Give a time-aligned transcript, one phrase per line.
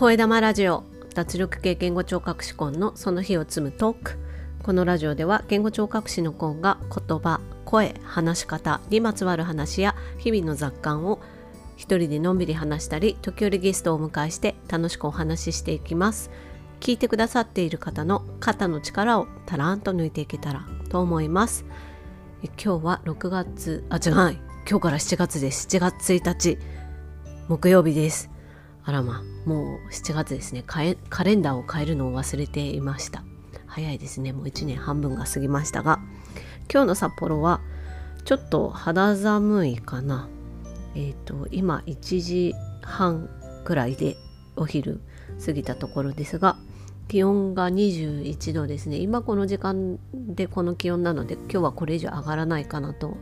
[0.00, 4.18] 声玉ラジオ脱力系言語聴覚士コンのその日を積むトーク。
[4.62, 11.20] このラジオでは言語聴覚士のコンが言葉声話し方にまつわる話や日々の雑感を
[11.76, 16.30] 一人でのんびり話したり時折ゲストをお迎えして楽しくお話ししていきます。
[16.80, 21.66] 聞いてくださっている方の肩の力をたらんと抜いていけたらと思います。
[22.42, 24.38] 今日は6月あ違う。
[24.66, 25.66] 今日から7月です。
[25.68, 26.58] 7月1日
[27.48, 28.39] 木曜日です。
[28.90, 30.64] あらまもう7月ですね。
[30.66, 33.22] カレンダーを変えるのを忘れていました。
[33.68, 34.32] 早いですね。
[34.32, 36.00] もう1年半分が過ぎましたが。
[36.68, 37.60] 今日の札幌は
[38.24, 40.28] ちょっと肌寒いかな。
[40.96, 43.30] えっ、ー、と今1時半
[43.64, 44.16] くらいで
[44.56, 45.00] お昼
[45.46, 46.56] 過ぎたところですが
[47.06, 48.96] 気温が21度ですね。
[48.96, 53.16] 今この時間でこの気温なので今日はこれ以上上がらないかなと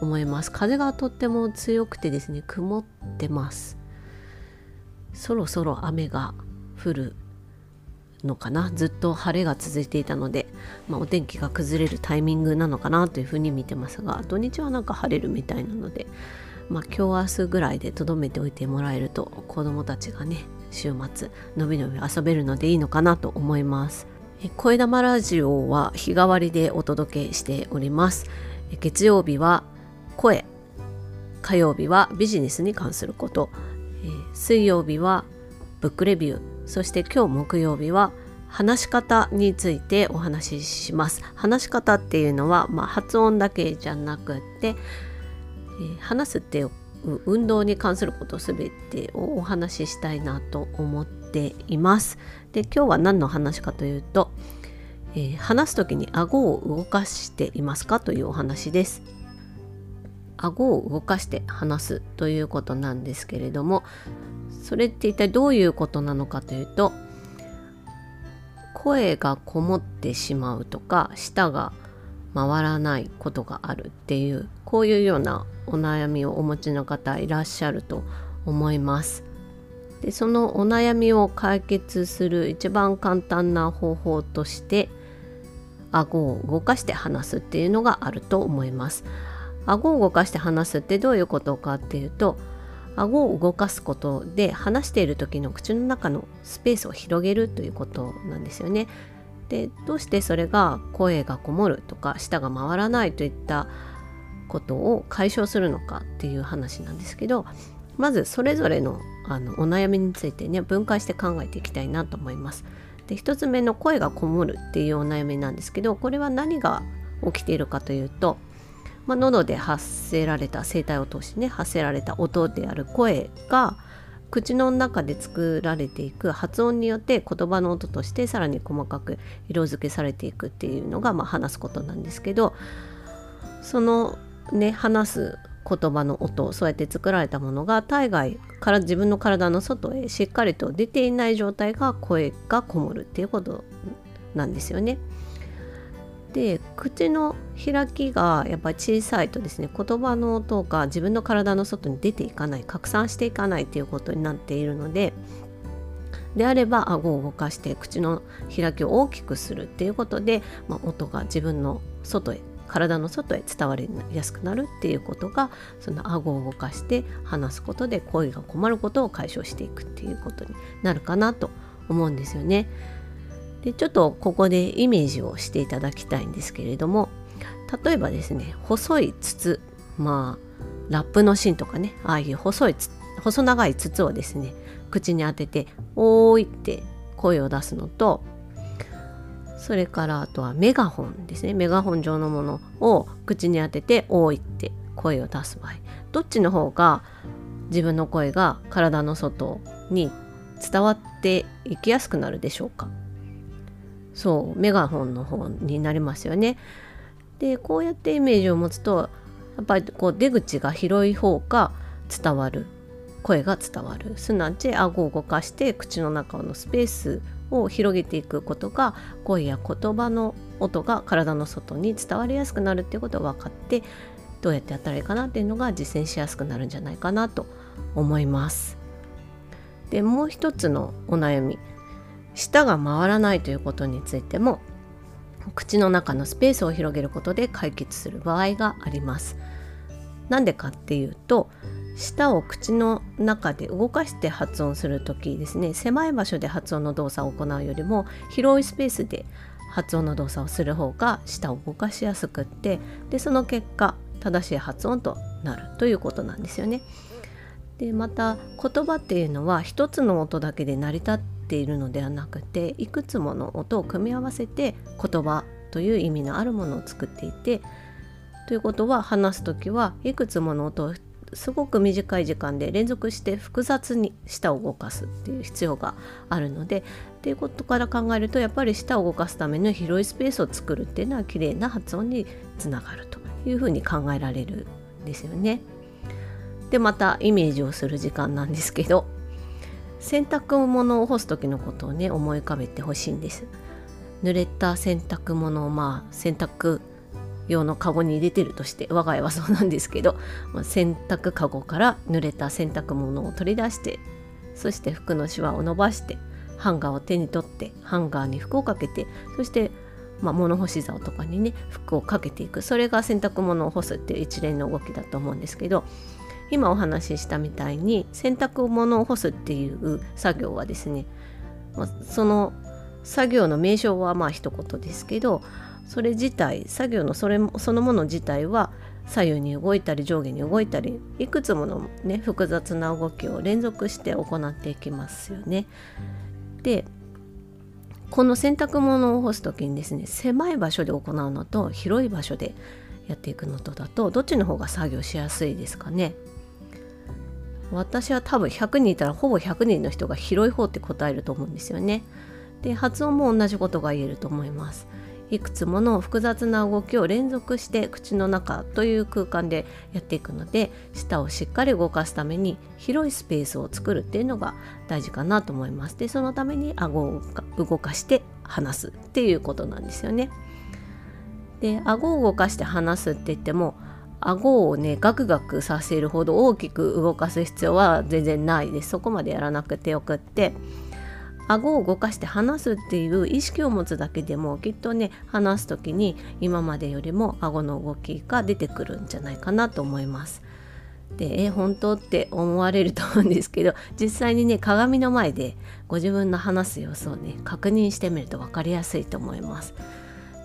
[0.00, 0.52] 思います。
[0.52, 2.84] 風がとっても強くてですね曇っ
[3.18, 3.78] てます。
[5.12, 6.34] そろそろ雨が
[6.82, 7.16] 降る
[8.24, 8.70] のかな？
[8.74, 10.46] ずっと晴れが続いていたので、
[10.88, 16.06] まあ、お天気が崩れるタイミングなのかなというふうに見てますが土日はなんか晴れるみたいなので、
[16.68, 20.38] まあ、今日明日ぐらいでとどめておいてもらえると子どもたちがね
[20.70, 24.06] 週末のびのび遊べるのでいいのかなと思います。
[24.56, 28.26] 声玉ラジオは日替わりでお届けしております。
[28.80, 29.64] 月曜日は
[30.16, 30.44] 声
[31.40, 33.48] 火曜日はビジネスに関すること
[34.32, 35.24] 水曜日は
[35.80, 38.12] ブックレビューそして今日木曜日は
[38.48, 44.74] 話し方についてお話しします話し方っていうのは、まあ、発音だけじゃなくて、え、
[46.00, 46.70] 話すっていう
[47.04, 52.18] 運動に関することすべてをお話ししたいなと思っています。
[52.52, 54.32] で今日は何の話かというと、
[55.14, 59.02] えー、話す時に顎を動かしていますかというお話です。
[60.38, 63.82] 顎を動かして話すということなんですけれども
[64.62, 66.92] それって一体どういうことなのかというと
[68.74, 71.72] 声がこもってしまうとか舌が
[72.34, 78.04] 回らないことがあるっていうこういうようなお悩みをお持ちの方いらっしゃると
[78.46, 79.24] 思います。
[80.02, 84.88] でそのお悩みを解決する一番簡単な方法として
[85.90, 89.04] 顎を動かして話すっていうのがあると思います。
[89.68, 92.38] 顎を動かして話すってどういうことかっていうと
[92.96, 98.88] 顎を動かすことで話している時の口の中のスペースを広げるということなんですよね。
[99.48, 103.66] でどうしてそれが声がこもるとか舌が回らないといった
[104.48, 107.46] ことを解消するのかっていう話なんですけど
[107.96, 112.64] まずそれぞれのあのお悩みについてね分解して考えていきたいなと思います。
[113.06, 116.82] で1つ目の声がこもるっていうお悩みなんですけどこれは何が
[117.24, 118.36] 起きているかというと、
[119.08, 123.78] まあ、喉で発せられた声帯を通してね発せられた音である声が
[124.30, 129.18] 口の中で作られていく発音によって言葉の音としてさらに細かく
[129.48, 132.52] 色付けされていくっていうのが、まあ、話すことなんですけど
[133.62, 134.18] その
[134.52, 143.64] ね話す言葉の音そうやって作られたものが体外から自分の体の外へしっかりと出ていない状態が声がこもるっていうこと
[144.34, 144.98] なんですよね。
[146.38, 155.12] で口の開きがやっぱり小さいとですね言葉の音が自分の体の外に出ていかない拡散していかないということになっているので
[156.36, 158.22] であれば顎を動かして口の
[158.54, 165.50] 開きを大きくするっていうことで、まあ、音が自分の外へ体の外へ伝わりやすくなるっていうことが
[165.80, 170.54] その顎を動かして話すことで声が困ることを解消していくっていうことに
[170.84, 171.50] なるかなと
[171.88, 172.68] 思うんですよね。
[173.68, 177.10] でちょっとここでイメージをしていただきたいんですけれども
[177.84, 179.60] 例えばですね細い筒
[179.98, 182.76] まあラップの芯とかねああいう細い
[183.22, 184.54] 細長い筒をですね
[184.90, 186.82] 口に当てて「おーい」って
[187.18, 188.22] 声を出すのと
[189.58, 191.52] それからあとはメガホンですね。
[191.52, 195.72] メガホン状のものを口に当てて「おーい」って声を出す場合。
[196.10, 197.02] どっちの方が
[197.68, 199.60] 自分の声が体の外
[199.90, 200.10] に
[200.72, 202.88] 伝わっていきやすくなるでしょうか？
[204.18, 206.58] そうメガホンの方になりますよね。
[207.38, 209.10] でこうやってイメージを持つと
[209.56, 211.70] やっぱりこう出口が広い方が
[212.10, 212.66] 伝わる
[213.22, 214.14] 声が伝わる。
[214.16, 217.22] すなわち顎を動かして口の中のスペース
[217.52, 223.84] を広げていくことが声や言葉の音が体の外に伝わりやすくなるっていうことが分かって
[224.42, 227.46] どうやってやったらいいかなっていうのが実践しやすくなるんじゃないかなと
[227.94, 228.76] 思います。
[229.90, 231.56] でもう一つのお悩み。
[232.38, 234.60] 舌が回らないということについても
[235.56, 239.36] 口の中のスペースを広げることで解決する場合があります。
[240.28, 241.48] なんでかっていうと
[241.96, 249.24] 舌を口の中で動かして発音する時ですね狭い場所で発音の動作を行うよりも広いスペースで
[249.72, 252.78] 発音の動作をする方が舌を動かしやすくって
[253.10, 256.82] でその結果正しい発音となるということなんですよね。
[257.78, 261.18] でまた言葉っていうのは一つの音だけで成り立っ
[261.48, 267.60] ているのではなくていくつもの音を組み合わせて言葉という意味のあるものを作っていて
[268.46, 270.94] ということは話す時はいくつもの音を
[271.34, 275.94] すごく短い時間で連続して複雑に舌を動かすっていう必要が
[276.30, 276.82] あるのでっ
[277.20, 282.26] ていうことから考えるとやっぱり舌を動かすための広いスペースを作るっていうのは綺麗な発音に
[282.58, 284.66] つながるというふうに考えられる
[285.02, 285.60] んですよね。
[286.70, 289.06] でまたイメージをする時間なんですけど
[290.00, 293.44] 洗濯物を干す時のことをね思い浮かべてほしいんです。
[294.22, 296.80] 濡れた洗濯物をまあ洗濯
[297.48, 300.16] 用のカゴに入れてるとして我が家はそうなんですけど
[300.62, 303.98] 洗濯カゴから濡れた洗濯物を取り出して
[304.54, 306.18] そして服のシワを伸ばして
[306.58, 309.06] ハンガーを手に取ってハンガーに服をかけて
[309.36, 309.70] そして
[310.20, 315.84] まあ、物干し竿とかにね服をかけていくそれが洗濯物を干すっていう一連の動きだと思うんですけど
[316.50, 321.06] 今お話ししたみたいに洗濯物を干すっていう作業はですね、
[321.74, 322.52] ま、その
[323.04, 325.42] 作業の名称はまあ一言ですけど
[325.88, 328.70] それ自体作業のそれそのもの自体は
[329.06, 335.66] 左右に動いたり上下に動いたりいくつもの、ね、複雑な動きを連続して行っていきますよね。
[336.62, 336.84] で
[338.10, 342.54] この洗濯物を干す時にですね狭い場所で行うのと広い場所で
[343.06, 346.14] やっていくのとだとどっちの方が作業しやすいですかね
[347.70, 352.02] 私は多分100人いたらほぼ100人の人が広い方って答えると思うんですよね。
[352.62, 354.88] で発音も同じことが言えると思います。
[355.30, 364.54] いくつもの複雑な動きを連続して口の中という空間でやっていくので舌をしっかり動かすために広いスペースを作るっていうのが
[364.88, 367.22] 大事かなと思いますでそのために顎を
[367.58, 370.30] 動かして話すっていうことなんですよね
[371.60, 373.74] で顎を動かして話すって言っても
[374.20, 380.52] 顎をねガクガクさせるほど大きく動かす必要は全然ないですそこまでやらなくてよくって
[381.48, 390.42] 顎を動かして話すっていう意識を持つだけでもきっとね話す時に今までよりも顎の動きが出てくるんじゃないかなと思います。
[391.16, 395.56] でえ本当って思われると思うんですけど実際にね鏡の前で
[395.88, 399.74] ご自分の話す様子をね確認してみると分かりやすいと思います。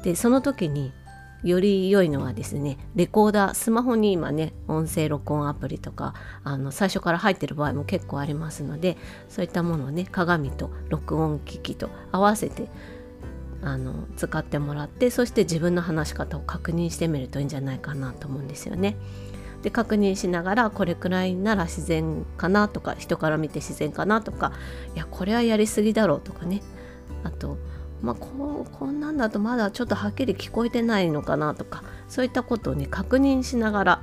[0.03, 0.93] でその時に
[1.43, 6.13] より良いのはですねレコーダースマホに今ね音声録音アプリとか
[6.43, 8.97] あの最初から入ってる場合も結構ありますので
[9.29, 12.69] そういったものをね鏡と録音機器と合わせて
[13.61, 18.97] あの使ってもらってそして自分の話し方を確認してみるといいんじゃないかなと思うんですよね。
[19.61, 24.51] で確認しながらこれくらいなら自然かなとか人から見て自然かなとか
[24.93, 26.61] いやこれはやりすぎだろうとかね
[27.23, 27.57] あと
[28.03, 34.01] まあ、ここんなんだとまだちょっとはっきり聞こえてないのかなとかそういったことをね確認しながら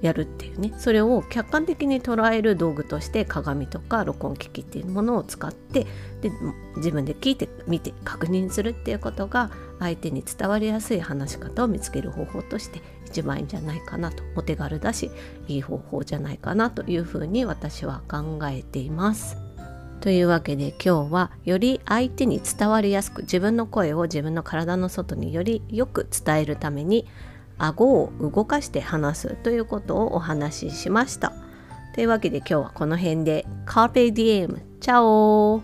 [0.00, 5.88] やるっていうねそれを客観的に捉える道具として鏡とか録音機器っていうものを使って
[6.20, 6.30] で
[6.76, 15.10] 自分で聞いてみて確認するっていうことが相手に伝わりやすい話し方を見つける方法として一番いいんじゃないかなとお手軽だし
[15.48, 19.47] いい方法じゃないかなというふうに私は考えています。
[20.00, 27.06] というわけで今日はより相手に伝わりやすく自分の声を自分の体の外によりよく伝えるために
[27.58, 31.32] 顎を動かして話すということをお話ししました。
[31.94, 34.60] というわけで今日はこの辺で Carpe Diem!
[34.80, 35.62] チャオ